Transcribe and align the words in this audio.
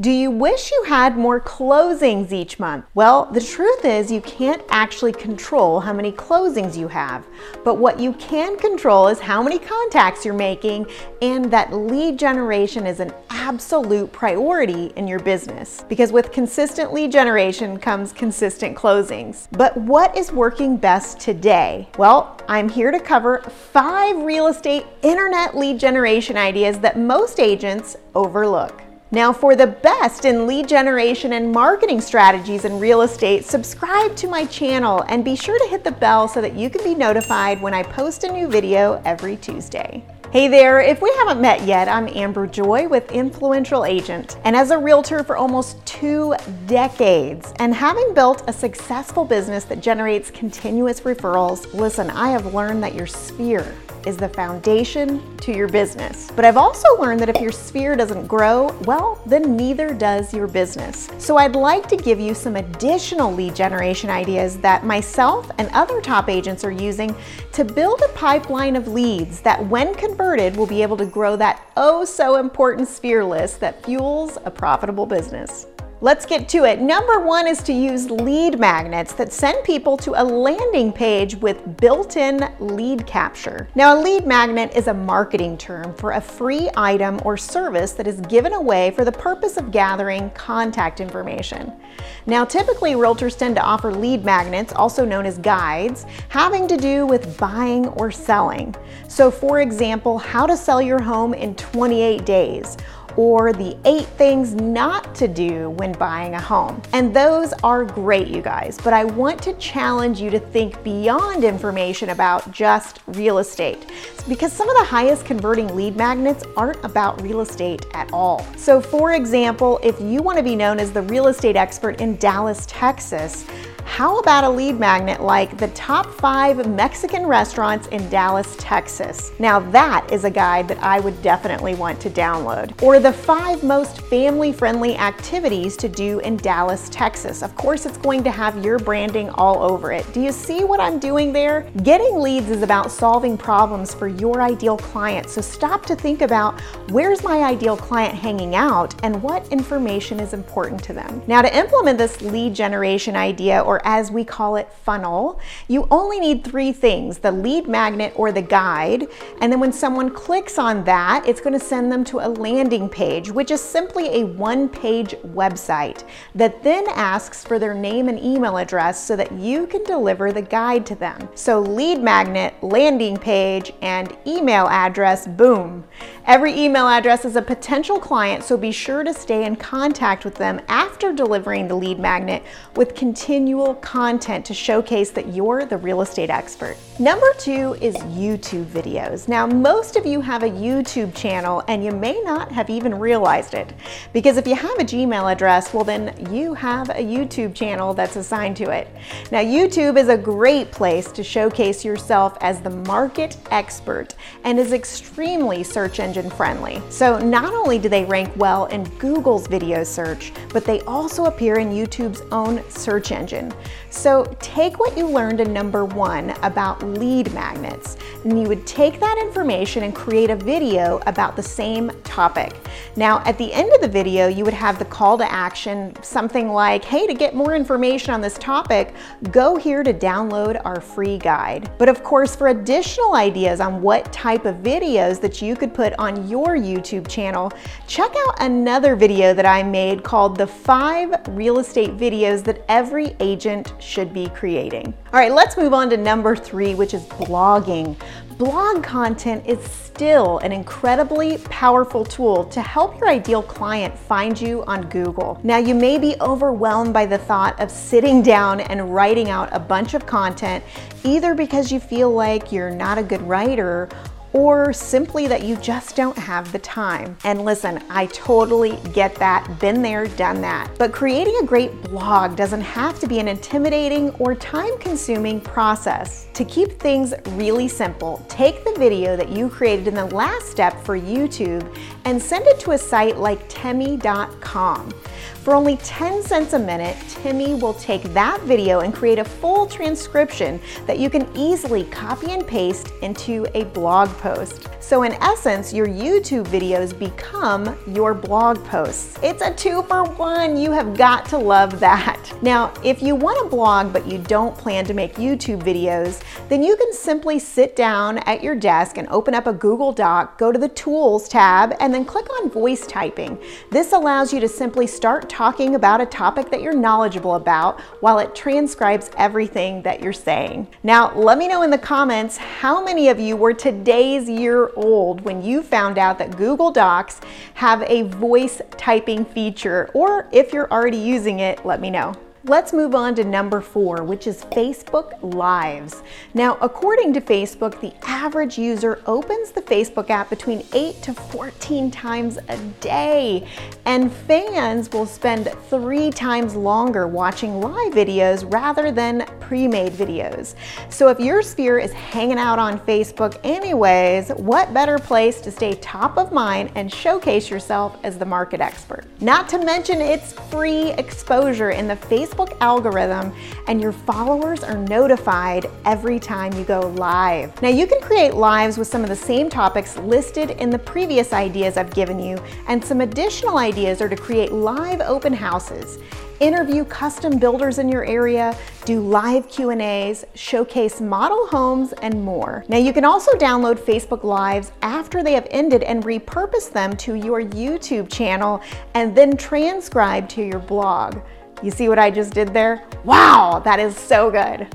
Do 0.00 0.10
you 0.10 0.30
wish 0.30 0.70
you 0.70 0.84
had 0.84 1.18
more 1.18 1.38
closings 1.42 2.32
each 2.32 2.58
month? 2.58 2.86
Well, 2.94 3.26
the 3.26 3.40
truth 3.40 3.84
is 3.84 4.10
you 4.10 4.22
can't 4.22 4.62
actually 4.70 5.12
control 5.12 5.78
how 5.78 5.92
many 5.92 6.10
closings 6.10 6.74
you 6.74 6.88
have, 6.88 7.26
but 7.66 7.74
what 7.74 8.00
you 8.00 8.14
can 8.14 8.56
control 8.56 9.08
is 9.08 9.20
how 9.20 9.42
many 9.42 9.58
contacts 9.58 10.24
you're 10.24 10.32
making 10.32 10.86
and 11.20 11.50
that 11.50 11.74
lead 11.74 12.18
generation 12.18 12.86
is 12.86 13.00
an 13.00 13.12
absolute 13.28 14.10
priority 14.10 14.86
in 14.96 15.06
your 15.06 15.18
business 15.18 15.84
because 15.86 16.12
with 16.12 16.32
consistent 16.32 16.94
lead 16.94 17.12
generation 17.12 17.78
comes 17.78 18.10
consistent 18.10 18.74
closings. 18.74 19.48
But 19.52 19.76
what 19.76 20.16
is 20.16 20.32
working 20.32 20.78
best 20.78 21.20
today? 21.20 21.90
Well, 21.98 22.40
I'm 22.48 22.70
here 22.70 22.90
to 22.90 23.00
cover 23.00 23.42
five 23.42 24.16
real 24.16 24.46
estate 24.46 24.86
internet 25.02 25.58
lead 25.58 25.78
generation 25.78 26.38
ideas 26.38 26.78
that 26.78 26.98
most 26.98 27.38
agents 27.38 27.98
overlook. 28.14 28.82
Now, 29.12 29.32
for 29.32 29.56
the 29.56 29.66
best 29.66 30.24
in 30.24 30.46
lead 30.46 30.68
generation 30.68 31.32
and 31.32 31.50
marketing 31.50 32.00
strategies 32.00 32.64
in 32.64 32.78
real 32.78 33.02
estate, 33.02 33.44
subscribe 33.44 34.14
to 34.14 34.28
my 34.28 34.44
channel 34.44 35.04
and 35.08 35.24
be 35.24 35.34
sure 35.34 35.58
to 35.58 35.66
hit 35.68 35.82
the 35.82 35.90
bell 35.90 36.28
so 36.28 36.40
that 36.40 36.54
you 36.54 36.70
can 36.70 36.84
be 36.84 36.94
notified 36.94 37.60
when 37.60 37.74
I 37.74 37.82
post 37.82 38.22
a 38.22 38.30
new 38.30 38.46
video 38.46 39.02
every 39.04 39.36
Tuesday. 39.36 40.04
Hey 40.30 40.46
there, 40.46 40.80
if 40.80 41.02
we 41.02 41.12
haven't 41.18 41.40
met 41.40 41.62
yet, 41.62 41.88
I'm 41.88 42.06
Amber 42.06 42.46
Joy 42.46 42.86
with 42.86 43.10
Influential 43.10 43.84
Agent. 43.84 44.38
And 44.44 44.54
as 44.54 44.70
a 44.70 44.78
realtor 44.78 45.24
for 45.24 45.36
almost 45.36 45.84
two 45.84 46.36
decades, 46.66 47.52
and 47.58 47.74
having 47.74 48.14
built 48.14 48.44
a 48.46 48.52
successful 48.52 49.24
business 49.24 49.64
that 49.64 49.80
generates 49.80 50.30
continuous 50.30 51.00
referrals, 51.00 51.74
listen, 51.74 52.10
I 52.10 52.28
have 52.28 52.54
learned 52.54 52.84
that 52.84 52.94
your 52.94 53.08
sphere 53.08 53.74
is 54.06 54.16
the 54.16 54.28
foundation 54.28 55.36
to 55.38 55.52
your 55.56 55.68
business. 55.68 56.30
But 56.34 56.44
I've 56.44 56.56
also 56.56 56.88
learned 57.00 57.20
that 57.20 57.28
if 57.28 57.40
your 57.40 57.52
sphere 57.52 57.96
doesn't 57.96 58.26
grow, 58.26 58.76
well, 58.84 59.20
then 59.26 59.56
neither 59.56 59.92
does 59.94 60.32
your 60.34 60.46
business. 60.46 61.08
So 61.18 61.36
I'd 61.36 61.56
like 61.56 61.88
to 61.88 61.96
give 61.96 62.20
you 62.20 62.34
some 62.34 62.56
additional 62.56 63.32
lead 63.32 63.54
generation 63.54 64.10
ideas 64.10 64.58
that 64.58 64.84
myself 64.84 65.50
and 65.58 65.68
other 65.72 66.00
top 66.00 66.28
agents 66.28 66.64
are 66.64 66.70
using 66.70 67.14
to 67.52 67.64
build 67.64 68.00
a 68.02 68.08
pipeline 68.12 68.76
of 68.76 68.88
leads 68.88 69.40
that, 69.40 69.64
when 69.66 69.94
converted, 69.94 70.56
will 70.56 70.66
be 70.66 70.82
able 70.82 70.96
to 70.96 71.06
grow 71.06 71.36
that 71.36 71.62
oh 71.76 72.04
so 72.04 72.36
important 72.36 72.88
sphere 72.88 73.24
list 73.24 73.60
that 73.60 73.84
fuels 73.84 74.38
a 74.44 74.50
profitable 74.50 75.06
business. 75.06 75.66
Let's 76.02 76.24
get 76.24 76.48
to 76.48 76.64
it. 76.64 76.80
Number 76.80 77.20
one 77.20 77.46
is 77.46 77.62
to 77.64 77.74
use 77.74 78.10
lead 78.10 78.58
magnets 78.58 79.12
that 79.12 79.34
send 79.34 79.62
people 79.64 79.98
to 79.98 80.18
a 80.18 80.24
landing 80.24 80.94
page 80.94 81.34
with 81.36 81.76
built-in 81.76 82.50
lead 82.58 83.06
capture. 83.06 83.68
Now, 83.74 83.94
a 83.94 84.00
lead 84.00 84.26
magnet 84.26 84.72
is 84.74 84.86
a 84.86 84.94
marketing 84.94 85.58
term 85.58 85.94
for 85.94 86.12
a 86.12 86.20
free 86.20 86.70
item 86.74 87.20
or 87.22 87.36
service 87.36 87.92
that 87.92 88.06
is 88.06 88.18
given 88.22 88.54
away 88.54 88.92
for 88.92 89.04
the 89.04 89.12
purpose 89.12 89.58
of 89.58 89.70
gathering 89.70 90.30
contact 90.30 91.00
information. 91.00 91.70
Now, 92.24 92.46
typically 92.46 92.92
realtors 92.92 93.36
tend 93.36 93.56
to 93.56 93.62
offer 93.62 93.92
lead 93.92 94.24
magnets, 94.24 94.72
also 94.72 95.04
known 95.04 95.26
as 95.26 95.36
guides, 95.36 96.06
having 96.30 96.66
to 96.68 96.78
do 96.78 97.04
with 97.04 97.36
buying 97.36 97.88
or 97.88 98.10
selling. 98.10 98.74
So 99.06 99.30
for 99.30 99.60
example, 99.60 100.16
how 100.16 100.46
to 100.46 100.56
sell 100.56 100.80
your 100.80 101.02
home 101.02 101.34
in 101.34 101.54
28 101.56 102.24
days, 102.24 102.78
or 103.16 103.52
the 103.52 103.76
eight 103.84 104.06
things 104.06 104.54
not 104.54 105.14
to 105.16 105.28
do 105.28 105.70
when 105.70 105.92
buying 105.92 106.34
a 106.34 106.40
home. 106.40 106.80
And 106.92 107.14
those 107.14 107.52
are 107.64 107.84
great, 107.84 108.28
you 108.28 108.42
guys, 108.42 108.78
but 108.82 108.92
I 108.92 109.04
want 109.04 109.42
to 109.42 109.52
challenge 109.54 110.20
you 110.20 110.30
to 110.30 110.38
think 110.38 110.82
beyond 110.82 111.44
information 111.44 112.10
about 112.10 112.50
just 112.50 113.00
real 113.06 113.38
estate 113.38 113.90
because 114.28 114.52
some 114.52 114.68
of 114.68 114.76
the 114.76 114.84
highest 114.84 115.24
converting 115.24 115.74
lead 115.74 115.96
magnets 115.96 116.44
aren't 116.56 116.82
about 116.84 117.20
real 117.22 117.40
estate 117.40 117.84
at 117.94 118.12
all. 118.12 118.46
So 118.56 118.80
for 118.80 119.14
example, 119.14 119.80
if 119.82 120.00
you 120.00 120.22
want 120.22 120.38
to 120.38 120.44
be 120.44 120.56
known 120.56 120.78
as 120.78 120.92
the 120.92 121.02
real 121.02 121.28
estate 121.28 121.56
expert 121.56 122.00
in 122.00 122.16
Dallas, 122.16 122.66
Texas, 122.66 123.46
how 123.90 124.20
about 124.20 124.44
a 124.44 124.48
lead 124.48 124.78
magnet 124.78 125.20
like 125.20 125.58
the 125.58 125.66
top 125.68 126.06
five 126.06 126.64
Mexican 126.68 127.26
restaurants 127.26 127.88
in 127.88 128.08
Dallas, 128.08 128.54
Texas? 128.56 129.32
Now 129.40 129.58
that 129.72 130.06
is 130.12 130.22
a 130.22 130.30
guide 130.30 130.68
that 130.68 130.80
I 130.80 131.00
would 131.00 131.20
definitely 131.22 131.74
want 131.74 132.00
to 132.02 132.08
download. 132.08 132.80
Or 132.84 133.00
the 133.00 133.12
five 133.12 133.64
most 133.64 134.02
family-friendly 134.02 134.96
activities 134.96 135.76
to 135.78 135.88
do 135.88 136.20
in 136.20 136.36
Dallas, 136.36 136.88
Texas. 136.90 137.42
Of 137.42 137.56
course, 137.56 137.84
it's 137.84 137.98
going 137.98 138.22
to 138.22 138.30
have 138.30 138.64
your 138.64 138.78
branding 138.78 139.28
all 139.30 139.60
over 139.60 139.90
it. 139.90 140.10
Do 140.12 140.20
you 140.20 140.30
see 140.30 140.62
what 140.62 140.78
I'm 140.78 141.00
doing 141.00 141.32
there? 141.32 141.68
Getting 141.82 142.20
leads 142.20 142.48
is 142.48 142.62
about 142.62 142.92
solving 142.92 143.36
problems 143.36 143.92
for 143.92 144.06
your 144.06 144.40
ideal 144.40 144.76
client. 144.76 145.28
So 145.28 145.40
stop 145.40 145.84
to 145.86 145.96
think 145.96 146.22
about 146.22 146.60
where's 146.90 147.24
my 147.24 147.42
ideal 147.42 147.76
client 147.76 148.14
hanging 148.14 148.54
out 148.54 148.94
and 149.04 149.20
what 149.20 149.48
information 149.48 150.20
is 150.20 150.32
important 150.32 150.80
to 150.84 150.92
them. 150.92 151.22
Now 151.26 151.42
to 151.42 151.58
implement 151.58 151.98
this 151.98 152.22
lead 152.22 152.54
generation 152.54 153.16
idea 153.16 153.60
or 153.60 153.79
as 153.84 154.10
we 154.10 154.24
call 154.24 154.56
it, 154.56 154.72
funnel, 154.72 155.40
you 155.68 155.86
only 155.90 156.20
need 156.20 156.44
three 156.44 156.72
things, 156.72 157.18
the 157.18 157.32
lead 157.32 157.68
magnet 157.68 158.12
or 158.16 158.32
the 158.32 158.42
guide. 158.42 159.06
And 159.40 159.52
then 159.52 159.60
when 159.60 159.72
someone 159.72 160.10
clicks 160.10 160.58
on 160.58 160.84
that, 160.84 161.24
it's 161.26 161.40
gonna 161.40 161.60
send 161.60 161.90
them 161.90 162.04
to 162.04 162.20
a 162.20 162.28
landing 162.28 162.88
page, 162.88 163.30
which 163.30 163.50
is 163.50 163.60
simply 163.60 164.20
a 164.20 164.24
one 164.24 164.68
page 164.68 165.14
website 165.26 166.04
that 166.34 166.62
then 166.62 166.84
asks 166.90 167.44
for 167.44 167.58
their 167.58 167.74
name 167.74 168.08
and 168.08 168.18
email 168.18 168.58
address 168.58 169.02
so 169.02 169.16
that 169.16 169.32
you 169.32 169.66
can 169.66 169.84
deliver 169.84 170.32
the 170.32 170.42
guide 170.42 170.86
to 170.86 170.94
them. 170.94 171.28
So 171.34 171.60
lead 171.60 172.02
magnet, 172.02 172.54
landing 172.62 173.16
page, 173.16 173.72
and 173.82 174.16
email 174.26 174.66
address, 174.68 175.26
boom. 175.26 175.84
Every 176.26 176.58
email 176.58 176.86
address 176.86 177.24
is 177.24 177.36
a 177.36 177.42
potential 177.42 177.98
client, 177.98 178.44
so 178.44 178.56
be 178.56 178.72
sure 178.72 179.02
to 179.04 179.12
stay 179.14 179.44
in 179.44 179.56
contact 179.56 180.24
with 180.24 180.34
them 180.34 180.60
after 180.68 181.12
delivering 181.12 181.68
the 181.68 181.74
lead 181.74 181.98
magnet 181.98 182.42
with 182.76 182.94
continual 182.94 183.69
content 183.74 184.44
to 184.46 184.54
showcase 184.54 185.10
that 185.12 185.34
you're 185.34 185.64
the 185.64 185.76
real 185.76 186.02
estate 186.02 186.30
expert. 186.30 186.76
Number 187.00 187.32
two 187.38 187.78
is 187.80 187.96
YouTube 187.96 188.66
videos. 188.66 189.26
Now, 189.26 189.46
most 189.46 189.96
of 189.96 190.04
you 190.04 190.20
have 190.20 190.42
a 190.42 190.50
YouTube 190.50 191.14
channel 191.14 191.64
and 191.66 191.82
you 191.82 191.92
may 191.92 192.20
not 192.20 192.52
have 192.52 192.68
even 192.68 192.94
realized 192.94 193.54
it 193.54 193.72
because 194.12 194.36
if 194.36 194.46
you 194.46 194.54
have 194.54 194.78
a 194.78 194.84
Gmail 194.84 195.32
address, 195.32 195.72
well, 195.72 195.82
then 195.82 196.14
you 196.30 196.52
have 196.52 196.90
a 196.90 197.02
YouTube 197.02 197.54
channel 197.54 197.94
that's 197.94 198.16
assigned 198.16 198.54
to 198.58 198.68
it. 198.68 198.86
Now, 199.32 199.40
YouTube 199.40 199.96
is 199.96 200.08
a 200.08 200.18
great 200.18 200.72
place 200.72 201.10
to 201.12 201.24
showcase 201.24 201.86
yourself 201.86 202.36
as 202.42 202.60
the 202.60 202.68
market 202.68 203.38
expert 203.50 204.14
and 204.44 204.58
is 204.58 204.74
extremely 204.74 205.62
search 205.62 206.00
engine 206.00 206.28
friendly. 206.28 206.82
So, 206.90 207.18
not 207.18 207.54
only 207.54 207.78
do 207.78 207.88
they 207.88 208.04
rank 208.04 208.30
well 208.36 208.66
in 208.66 208.84
Google's 208.98 209.46
video 209.46 209.84
search, 209.84 210.34
but 210.50 210.66
they 210.66 210.82
also 210.82 211.24
appear 211.24 211.60
in 211.60 211.70
YouTube's 211.70 212.20
own 212.30 212.62
search 212.68 213.10
engine. 213.10 213.54
So 213.90 214.24
take 214.38 214.78
what 214.78 214.96
you 214.96 215.06
learned 215.06 215.40
in 215.40 215.52
number 215.52 215.84
one 215.84 216.30
about 216.42 216.80
lead 216.94 217.32
magnets, 217.32 217.96
and 218.24 218.40
you 218.40 218.48
would 218.48 218.66
take 218.66 219.00
that 219.00 219.18
information 219.20 219.82
and 219.84 219.94
create 219.94 220.30
a 220.30 220.36
video 220.36 221.00
about 221.06 221.36
the 221.36 221.42
same 221.42 221.90
topic. 222.04 222.54
Now, 222.96 223.22
at 223.24 223.38
the 223.38 223.52
end 223.52 223.72
of 223.74 223.80
the 223.80 223.88
video, 223.88 224.26
you 224.26 224.44
would 224.44 224.54
have 224.54 224.78
the 224.78 224.84
call 224.84 225.16
to 225.18 225.30
action, 225.30 225.94
something 226.02 226.50
like, 226.50 226.84
hey, 226.84 227.06
to 227.06 227.14
get 227.14 227.34
more 227.34 227.54
information 227.54 228.12
on 228.12 228.20
this 228.20 228.34
topic, 228.38 228.94
go 229.30 229.56
here 229.56 229.82
to 229.82 229.92
download 229.92 230.60
our 230.64 230.80
free 230.80 231.18
guide. 231.18 231.70
But 231.78 231.88
of 231.88 232.02
course, 232.02 232.34
for 232.34 232.48
additional 232.48 233.14
ideas 233.14 233.60
on 233.60 233.82
what 233.82 234.12
type 234.12 234.44
of 234.44 234.56
videos 234.56 235.20
that 235.20 235.40
you 235.40 235.56
could 235.56 235.72
put 235.72 235.92
on 235.98 236.28
your 236.28 236.56
YouTube 236.56 237.08
channel, 237.08 237.52
check 237.86 238.10
out 238.26 238.42
another 238.42 238.96
video 238.96 239.32
that 239.34 239.46
I 239.46 239.62
made 239.62 240.02
called 240.02 240.36
the 240.36 240.46
five 240.46 241.14
real 241.28 241.58
estate 241.58 241.96
videos 241.96 242.42
that 242.44 242.64
every 242.68 243.16
agent 243.20 243.72
should 243.78 244.12
be 244.12 244.28
creating. 244.28 244.92
All 245.12 245.20
right, 245.20 245.32
let's 245.32 245.56
move 245.56 245.74
on 245.74 245.90
to 245.90 245.96
number 245.96 246.36
three, 246.36 246.74
which 246.80 246.94
is 246.94 247.02
blogging. 247.02 247.94
Blog 248.38 248.82
content 248.82 249.46
is 249.46 249.62
still 249.62 250.38
an 250.38 250.50
incredibly 250.50 251.36
powerful 251.36 252.06
tool 252.06 252.46
to 252.46 252.62
help 252.62 252.98
your 252.98 253.10
ideal 253.10 253.42
client 253.42 253.94
find 253.98 254.40
you 254.40 254.64
on 254.64 254.88
Google. 254.88 255.38
Now, 255.42 255.58
you 255.58 255.74
may 255.74 255.98
be 255.98 256.16
overwhelmed 256.22 256.94
by 256.94 257.04
the 257.04 257.18
thought 257.18 257.60
of 257.60 257.70
sitting 257.70 258.22
down 258.34 258.60
and 258.60 258.94
writing 258.94 259.28
out 259.28 259.50
a 259.52 259.60
bunch 259.60 259.92
of 259.92 260.06
content, 260.06 260.64
either 261.04 261.34
because 261.34 261.70
you 261.70 261.78
feel 261.80 262.10
like 262.10 262.50
you're 262.50 262.70
not 262.70 262.96
a 262.96 263.02
good 263.02 263.20
writer 263.20 263.90
or 264.32 264.72
simply 264.72 265.26
that 265.26 265.42
you 265.42 265.56
just 265.56 265.96
don't 265.96 266.16
have 266.16 266.50
the 266.52 266.58
time. 266.58 267.16
And 267.24 267.44
listen, 267.44 267.82
I 267.90 268.06
totally 268.06 268.78
get 268.92 269.14
that, 269.16 269.58
been 269.58 269.82
there, 269.82 270.06
done 270.06 270.40
that. 270.42 270.70
But 270.78 270.92
creating 270.92 271.36
a 271.42 271.46
great 271.46 271.82
blog 271.82 272.36
doesn't 272.36 272.60
have 272.60 272.98
to 273.00 273.06
be 273.06 273.18
an 273.18 273.28
intimidating 273.28 274.10
or 274.14 274.34
time 274.34 274.78
consuming 274.78 275.40
process. 275.40 276.28
To 276.34 276.44
keep 276.44 276.78
things 276.78 277.12
really 277.30 277.68
simple, 277.68 278.24
take 278.28 278.64
the 278.64 278.74
video 278.78 279.16
that 279.16 279.28
you 279.30 279.48
created 279.48 279.88
in 279.88 279.94
the 279.94 280.06
last 280.06 280.46
step 280.46 280.82
for 280.84 280.98
YouTube 280.98 281.76
and 282.04 282.20
send 282.20 282.46
it 282.46 282.60
to 282.60 282.72
a 282.72 282.78
site 282.78 283.18
like 283.18 283.40
temi.com. 283.48 284.92
For 285.42 285.54
only 285.54 285.78
10 285.78 286.22
cents 286.22 286.52
a 286.52 286.58
minute, 286.58 286.96
Temi 287.08 287.54
will 287.54 287.72
take 287.74 288.02
that 288.12 288.42
video 288.42 288.80
and 288.80 288.92
create 288.92 289.18
a 289.18 289.24
full 289.24 289.66
transcription 289.66 290.60
that 290.86 290.98
you 290.98 291.08
can 291.08 291.26
easily 291.34 291.84
copy 291.84 292.30
and 292.30 292.46
paste 292.46 292.92
into 293.00 293.46
a 293.54 293.64
blog 293.64 294.10
post. 294.20 294.68
So 294.80 295.02
in 295.02 295.12
essence, 295.14 295.72
your 295.72 295.86
YouTube 295.86 296.46
videos 296.46 296.96
become 296.96 297.76
your 297.86 298.14
blog 298.14 298.62
posts. 298.64 299.18
It's 299.22 299.42
a 299.42 299.54
two 299.54 299.82
for 299.82 300.04
one. 300.04 300.56
You 300.56 300.72
have 300.72 300.96
got 300.96 301.26
to 301.26 301.38
love 301.38 301.80
that. 301.80 302.18
Now, 302.42 302.72
if 302.84 303.02
you 303.02 303.14
want 303.14 303.38
to 303.38 303.48
blog 303.48 303.92
but 303.92 304.06
you 304.06 304.18
don't 304.18 304.56
plan 304.56 304.84
to 304.86 304.94
make 304.94 305.14
YouTube 305.14 305.62
videos, 305.62 306.22
then 306.48 306.62
you 306.62 306.76
can 306.76 306.92
simply 306.92 307.38
sit 307.38 307.76
down 307.76 308.18
at 308.18 308.42
your 308.42 308.54
desk 308.54 308.98
and 308.98 309.08
open 309.08 309.34
up 309.34 309.46
a 309.46 309.52
Google 309.52 309.92
Doc, 309.92 310.38
go 310.38 310.50
to 310.50 310.58
the 310.58 310.68
Tools 310.68 311.28
tab, 311.28 311.74
and 311.80 311.92
then 311.92 312.04
click 312.04 312.26
on 312.40 312.50
Voice 312.50 312.86
Typing. 312.86 313.38
This 313.70 313.92
allows 313.92 314.32
you 314.32 314.40
to 314.40 314.48
simply 314.48 314.86
start 314.86 315.28
talking 315.28 315.74
about 315.74 316.00
a 316.00 316.06
topic 316.06 316.50
that 316.50 316.62
you're 316.62 316.74
knowledgeable 316.74 317.36
about 317.36 317.80
while 318.00 318.18
it 318.18 318.34
transcribes 318.34 319.10
everything 319.16 319.82
that 319.82 320.02
you're 320.02 320.12
saying. 320.12 320.66
Now, 320.82 321.14
let 321.14 321.38
me 321.38 321.48
know 321.48 321.62
in 321.62 321.70
the 321.70 321.78
comments 321.78 322.36
how 322.36 322.82
many 322.82 323.08
of 323.08 323.20
you 323.20 323.36
were 323.36 323.54
today's 324.10 324.28
year 324.28 324.72
old 324.74 325.20
when 325.20 325.40
you 325.40 325.62
found 325.62 325.96
out 325.96 326.18
that 326.18 326.36
Google 326.36 326.72
Docs 326.72 327.20
have 327.54 327.82
a 327.82 328.02
voice 328.02 328.60
typing 328.72 329.24
feature, 329.24 329.88
or 329.94 330.28
if 330.32 330.52
you're 330.52 330.70
already 330.72 330.96
using 330.96 331.38
it, 331.38 331.64
let 331.64 331.80
me 331.80 331.90
know. 331.90 332.14
Let's 332.44 332.72
move 332.72 332.94
on 332.94 333.14
to 333.16 333.24
number 333.24 333.60
four, 333.60 334.02
which 334.02 334.26
is 334.26 334.44
Facebook 334.44 335.34
Lives. 335.34 336.02
Now, 336.32 336.56
according 336.62 337.12
to 337.12 337.20
Facebook, 337.20 337.78
the 337.82 337.92
average 338.08 338.56
user 338.56 339.02
opens 339.04 339.50
the 339.50 339.60
Facebook 339.60 340.08
app 340.08 340.30
between 340.30 340.64
8 340.72 341.02
to 341.02 341.12
14 341.12 341.90
times 341.90 342.38
a 342.48 342.56
day, 342.80 343.46
and 343.84 344.10
fans 344.10 344.90
will 344.90 345.04
spend 345.04 345.52
three 345.68 346.10
times 346.10 346.56
longer 346.56 347.06
watching 347.06 347.60
live 347.60 347.92
videos 347.92 348.50
rather 348.50 348.90
than 348.90 349.26
pre-made 349.40 349.92
videos. 349.92 350.54
So 350.88 351.08
if 351.08 351.20
your 351.20 351.42
sphere 351.42 351.78
is 351.78 351.92
hanging 351.92 352.38
out 352.38 352.58
on 352.58 352.80
Facebook 352.80 353.38
anyways, 353.44 354.30
what 354.30 354.72
better 354.72 354.98
place 354.98 355.42
to 355.42 355.50
stay 355.50 355.74
top 355.74 356.16
of 356.16 356.32
mind 356.32 356.70
and 356.74 356.90
showcase 356.90 357.50
yourself 357.50 357.98
as 358.02 358.16
the 358.16 358.24
market 358.24 358.62
expert? 358.62 359.04
Not 359.20 359.46
to 359.50 359.58
mention 359.58 360.00
it's 360.00 360.32
free 360.32 360.92
exposure 360.92 361.72
in 361.72 361.86
the 361.86 361.96
Facebook 361.96 362.29
Facebook 362.30 362.56
algorithm 362.60 363.32
and 363.66 363.80
your 363.80 363.92
followers 363.92 364.62
are 364.62 364.76
notified 364.76 365.66
every 365.84 366.18
time 366.18 366.52
you 366.54 366.64
go 366.64 366.80
live. 366.96 367.60
Now 367.60 367.68
you 367.68 367.86
can 367.86 368.00
create 368.00 368.34
lives 368.34 368.78
with 368.78 368.86
some 368.86 369.02
of 369.02 369.08
the 369.08 369.16
same 369.16 369.50
topics 369.50 369.96
listed 369.98 370.50
in 370.52 370.70
the 370.70 370.78
previous 370.78 371.32
ideas 371.32 371.76
I've 371.76 371.92
given 371.92 372.20
you 372.20 372.38
and 372.68 372.84
some 372.84 373.00
additional 373.00 373.58
ideas 373.58 374.00
are 374.00 374.08
to 374.08 374.16
create 374.16 374.52
live 374.52 375.00
open 375.00 375.32
houses 375.32 375.98
interview 376.40 376.86
custom 376.86 377.38
builders 377.38 377.78
in 377.78 377.88
your 377.88 378.04
area, 378.06 378.56
do 378.86 379.00
live 379.00 379.46
Q&As, 379.48 380.24
showcase 380.34 380.98
model 381.00 381.46
homes, 381.48 381.92
and 382.00 382.24
more. 382.24 382.64
Now 382.66 382.78
you 382.78 382.94
can 382.94 383.04
also 383.04 383.32
download 383.32 383.78
Facebook 383.78 384.24
Lives 384.24 384.72
after 384.80 385.22
they 385.22 385.34
have 385.34 385.46
ended 385.50 385.82
and 385.82 386.02
repurpose 386.02 386.72
them 386.72 386.96
to 386.96 387.14
your 387.14 387.42
YouTube 387.42 388.10
channel 388.10 388.62
and 388.94 389.14
then 389.14 389.36
transcribe 389.36 390.30
to 390.30 390.42
your 390.42 390.58
blog. 390.58 391.20
You 391.62 391.70
see 391.70 391.88
what 391.88 391.98
I 391.98 392.10
just 392.10 392.32
did 392.32 392.54
there? 392.54 392.82
Wow, 393.04 393.60
that 393.64 393.78
is 393.78 393.94
so 393.94 394.30
good. 394.30 394.66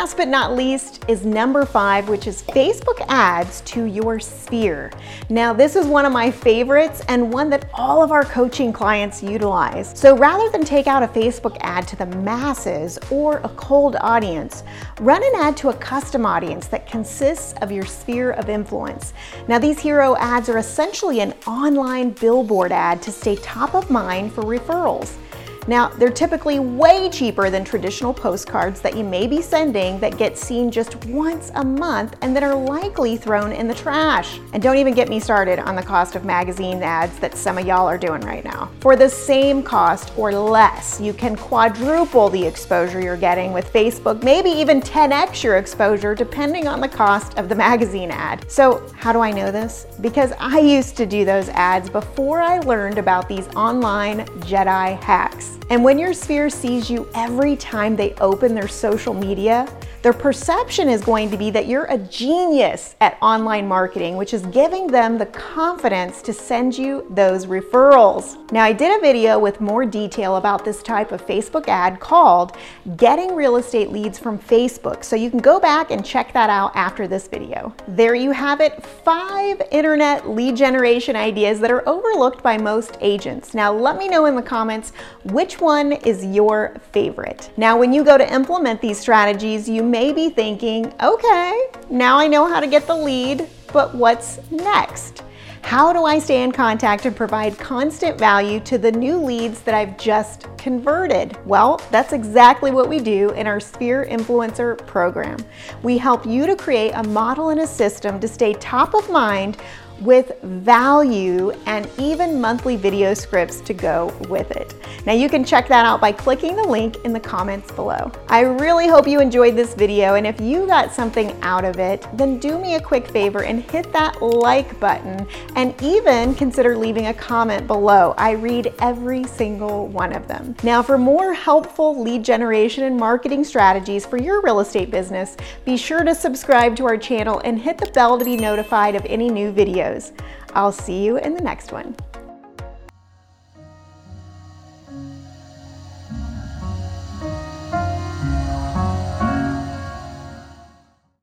Last 0.00 0.16
but 0.16 0.28
not 0.28 0.56
least 0.56 1.04
is 1.08 1.26
number 1.26 1.66
five, 1.66 2.08
which 2.08 2.26
is 2.26 2.42
Facebook 2.44 3.04
ads 3.08 3.60
to 3.72 3.84
your 3.84 4.18
sphere. 4.18 4.90
Now, 5.28 5.52
this 5.52 5.76
is 5.76 5.86
one 5.86 6.06
of 6.06 6.12
my 6.12 6.30
favorites 6.30 7.02
and 7.08 7.30
one 7.30 7.50
that 7.50 7.68
all 7.74 8.02
of 8.02 8.10
our 8.10 8.24
coaching 8.24 8.72
clients 8.72 9.22
utilize. 9.22 9.92
So 9.94 10.16
rather 10.16 10.48
than 10.48 10.64
take 10.64 10.86
out 10.86 11.02
a 11.02 11.06
Facebook 11.06 11.58
ad 11.60 11.86
to 11.86 11.96
the 11.96 12.06
masses 12.06 12.98
or 13.10 13.40
a 13.44 13.50
cold 13.50 13.96
audience, 14.00 14.62
run 15.00 15.22
an 15.22 15.32
ad 15.34 15.58
to 15.58 15.68
a 15.68 15.74
custom 15.74 16.24
audience 16.24 16.66
that 16.68 16.86
consists 16.86 17.52
of 17.60 17.70
your 17.70 17.84
sphere 17.84 18.30
of 18.30 18.48
influence. 18.48 19.12
Now, 19.48 19.58
these 19.58 19.78
hero 19.78 20.16
ads 20.16 20.48
are 20.48 20.56
essentially 20.56 21.20
an 21.20 21.34
online 21.46 22.12
billboard 22.12 22.72
ad 22.72 23.02
to 23.02 23.12
stay 23.12 23.36
top 23.36 23.74
of 23.74 23.90
mind 23.90 24.32
for 24.32 24.44
referrals. 24.44 25.18
Now, 25.66 25.88
they're 25.88 26.10
typically 26.10 26.58
way 26.58 27.10
cheaper 27.10 27.50
than 27.50 27.64
traditional 27.64 28.12
postcards 28.12 28.80
that 28.80 28.96
you 28.96 29.04
may 29.04 29.26
be 29.26 29.42
sending 29.42 30.00
that 30.00 30.16
get 30.18 30.38
seen 30.38 30.70
just 30.70 31.04
once 31.06 31.50
a 31.54 31.64
month 31.64 32.16
and 32.22 32.34
that 32.34 32.42
are 32.42 32.54
likely 32.54 33.16
thrown 33.16 33.52
in 33.52 33.68
the 33.68 33.74
trash. 33.74 34.40
And 34.52 34.62
don't 34.62 34.76
even 34.76 34.94
get 34.94 35.08
me 35.08 35.20
started 35.20 35.58
on 35.58 35.76
the 35.76 35.82
cost 35.82 36.16
of 36.16 36.24
magazine 36.24 36.82
ads 36.82 37.18
that 37.20 37.36
some 37.36 37.58
of 37.58 37.66
y'all 37.66 37.86
are 37.86 37.98
doing 37.98 38.20
right 38.22 38.44
now. 38.44 38.70
For 38.80 38.96
the 38.96 39.08
same 39.08 39.62
cost 39.62 40.12
or 40.16 40.32
less, 40.32 41.00
you 41.00 41.12
can 41.12 41.36
quadruple 41.36 42.28
the 42.28 42.44
exposure 42.44 43.00
you're 43.00 43.16
getting 43.16 43.52
with 43.52 43.72
Facebook, 43.72 44.22
maybe 44.22 44.50
even 44.50 44.80
10x 44.80 45.42
your 45.42 45.56
exposure 45.56 46.14
depending 46.14 46.68
on 46.68 46.80
the 46.80 46.88
cost 46.88 47.36
of 47.38 47.48
the 47.48 47.54
magazine 47.54 48.10
ad. 48.10 48.50
So 48.50 48.86
how 48.96 49.12
do 49.12 49.20
I 49.20 49.30
know 49.30 49.50
this? 49.50 49.86
Because 50.00 50.32
I 50.38 50.58
used 50.58 50.96
to 50.96 51.06
do 51.06 51.24
those 51.24 51.48
ads 51.50 51.90
before 51.90 52.40
I 52.40 52.58
learned 52.60 52.98
about 52.98 53.28
these 53.28 53.46
online 53.54 54.26
Jedi 54.40 55.02
hacks. 55.02 55.49
And 55.70 55.84
when 55.84 55.98
your 55.98 56.12
sphere 56.12 56.50
sees 56.50 56.90
you 56.90 57.08
every 57.14 57.56
time 57.56 57.96
they 57.96 58.14
open 58.14 58.54
their 58.54 58.68
social 58.68 59.14
media, 59.14 59.68
their 60.02 60.12
perception 60.14 60.88
is 60.88 61.02
going 61.02 61.30
to 61.30 61.36
be 61.36 61.50
that 61.50 61.66
you're 61.66 61.84
a 61.84 61.98
genius 61.98 62.96
at 63.00 63.18
online 63.20 63.68
marketing, 63.68 64.16
which 64.16 64.32
is 64.32 64.46
giving 64.46 64.86
them 64.86 65.18
the 65.18 65.26
confidence 65.26 66.22
to 66.22 66.32
send 66.32 66.76
you 66.76 67.06
those 67.10 67.44
referrals. 67.44 68.50
Now, 68.50 68.64
I 68.64 68.72
did 68.72 68.96
a 68.96 69.00
video 69.00 69.38
with 69.38 69.60
more 69.60 69.84
detail 69.84 70.36
about 70.36 70.64
this 70.64 70.82
type 70.82 71.12
of 71.12 71.26
Facebook 71.26 71.68
ad 71.68 72.00
called 72.00 72.56
Getting 72.96 73.34
Real 73.34 73.56
Estate 73.56 73.90
Leads 73.90 74.18
from 74.18 74.38
Facebook. 74.38 75.04
So 75.04 75.16
you 75.16 75.28
can 75.28 75.38
go 75.38 75.60
back 75.60 75.90
and 75.90 76.04
check 76.04 76.32
that 76.32 76.48
out 76.48 76.72
after 76.74 77.06
this 77.06 77.28
video. 77.28 77.74
There 77.86 78.14
you 78.14 78.30
have 78.30 78.60
it, 78.60 78.82
five 78.82 79.60
internet 79.70 80.30
lead 80.30 80.56
generation 80.56 81.14
ideas 81.14 81.60
that 81.60 81.70
are 81.70 81.86
overlooked 81.86 82.42
by 82.42 82.56
most 82.56 82.96
agents. 83.02 83.52
Now, 83.52 83.70
let 83.70 83.98
me 83.98 84.08
know 84.08 84.24
in 84.24 84.34
the 84.34 84.42
comments 84.42 84.92
which 85.24 85.60
one 85.60 85.92
is 85.92 86.24
your 86.24 86.74
favorite. 86.92 87.50
Now, 87.58 87.78
when 87.78 87.92
you 87.92 88.02
go 88.02 88.16
to 88.16 88.34
implement 88.34 88.80
these 88.80 88.98
strategies, 88.98 89.68
you 89.68 89.89
may 89.90 90.12
be 90.12 90.30
thinking, 90.30 90.92
okay, 91.02 91.68
now 91.90 92.18
I 92.18 92.28
know 92.28 92.46
how 92.46 92.60
to 92.60 92.66
get 92.66 92.86
the 92.86 92.94
lead, 92.94 93.48
but 93.72 93.94
what's 93.94 94.38
next? 94.50 95.24
How 95.62 95.92
do 95.92 96.04
I 96.04 96.18
stay 96.18 96.42
in 96.42 96.52
contact 96.52 97.04
and 97.04 97.14
provide 97.14 97.58
constant 97.58 98.18
value 98.18 98.60
to 98.60 98.78
the 98.78 98.90
new 98.90 99.18
leads 99.18 99.60
that 99.62 99.74
I've 99.74 99.96
just 99.98 100.46
converted? 100.56 101.36
Well, 101.46 101.80
that's 101.90 102.12
exactly 102.12 102.70
what 102.70 102.88
we 102.88 102.98
do 102.98 103.30
in 103.32 103.46
our 103.46 103.60
Sphere 103.60 104.06
Influencer 104.10 104.84
program. 104.86 105.38
We 105.82 105.98
help 105.98 106.24
you 106.24 106.46
to 106.46 106.56
create 106.56 106.92
a 106.92 107.02
model 107.02 107.50
and 107.50 107.60
a 107.60 107.66
system 107.66 108.18
to 108.20 108.28
stay 108.28 108.54
top 108.54 108.94
of 108.94 109.08
mind 109.10 109.58
with 110.00 110.40
value 110.42 111.50
and 111.66 111.88
even 111.98 112.40
monthly 112.40 112.76
video 112.76 113.14
scripts 113.14 113.60
to 113.60 113.74
go 113.74 114.14
with 114.28 114.50
it. 114.50 114.74
Now 115.06 115.12
you 115.12 115.28
can 115.28 115.44
check 115.44 115.68
that 115.68 115.84
out 115.84 116.00
by 116.00 116.12
clicking 116.12 116.56
the 116.56 116.66
link 116.66 116.96
in 117.04 117.12
the 117.12 117.20
comments 117.20 117.70
below. 117.72 118.10
I 118.28 118.40
really 118.40 118.88
hope 118.88 119.06
you 119.06 119.20
enjoyed 119.20 119.56
this 119.56 119.74
video 119.74 120.14
and 120.14 120.26
if 120.26 120.40
you 120.40 120.66
got 120.66 120.92
something 120.92 121.36
out 121.42 121.64
of 121.64 121.78
it, 121.78 122.06
then 122.14 122.38
do 122.38 122.58
me 122.58 122.74
a 122.74 122.80
quick 122.80 123.08
favor 123.08 123.44
and 123.44 123.62
hit 123.62 123.92
that 123.92 124.20
like 124.22 124.78
button 124.80 125.26
and 125.56 125.74
even 125.82 126.34
consider 126.34 126.76
leaving 126.76 127.06
a 127.06 127.14
comment 127.14 127.66
below. 127.66 128.14
I 128.16 128.32
read 128.32 128.74
every 128.80 129.24
single 129.24 129.86
one 129.88 130.14
of 130.14 130.26
them. 130.28 130.54
Now 130.62 130.82
for 130.82 130.98
more 130.98 131.34
helpful 131.34 132.02
lead 132.02 132.24
generation 132.24 132.84
and 132.84 132.96
marketing 132.96 133.44
strategies 133.44 134.06
for 134.06 134.18
your 134.18 134.40
real 134.42 134.60
estate 134.60 134.90
business, 134.90 135.36
be 135.64 135.76
sure 135.76 136.04
to 136.04 136.14
subscribe 136.14 136.76
to 136.76 136.86
our 136.86 136.96
channel 136.96 137.40
and 137.44 137.58
hit 137.58 137.78
the 137.78 137.90
bell 137.92 138.18
to 138.18 138.24
be 138.24 138.36
notified 138.36 138.94
of 138.94 139.04
any 139.06 139.28
new 139.28 139.52
videos 139.52 139.89
videos. 139.90 140.12
I'll 140.54 140.72
see 140.72 141.04
you 141.04 141.18
in 141.18 141.34
the 141.34 141.42
next 141.42 141.72
one. 141.72 141.94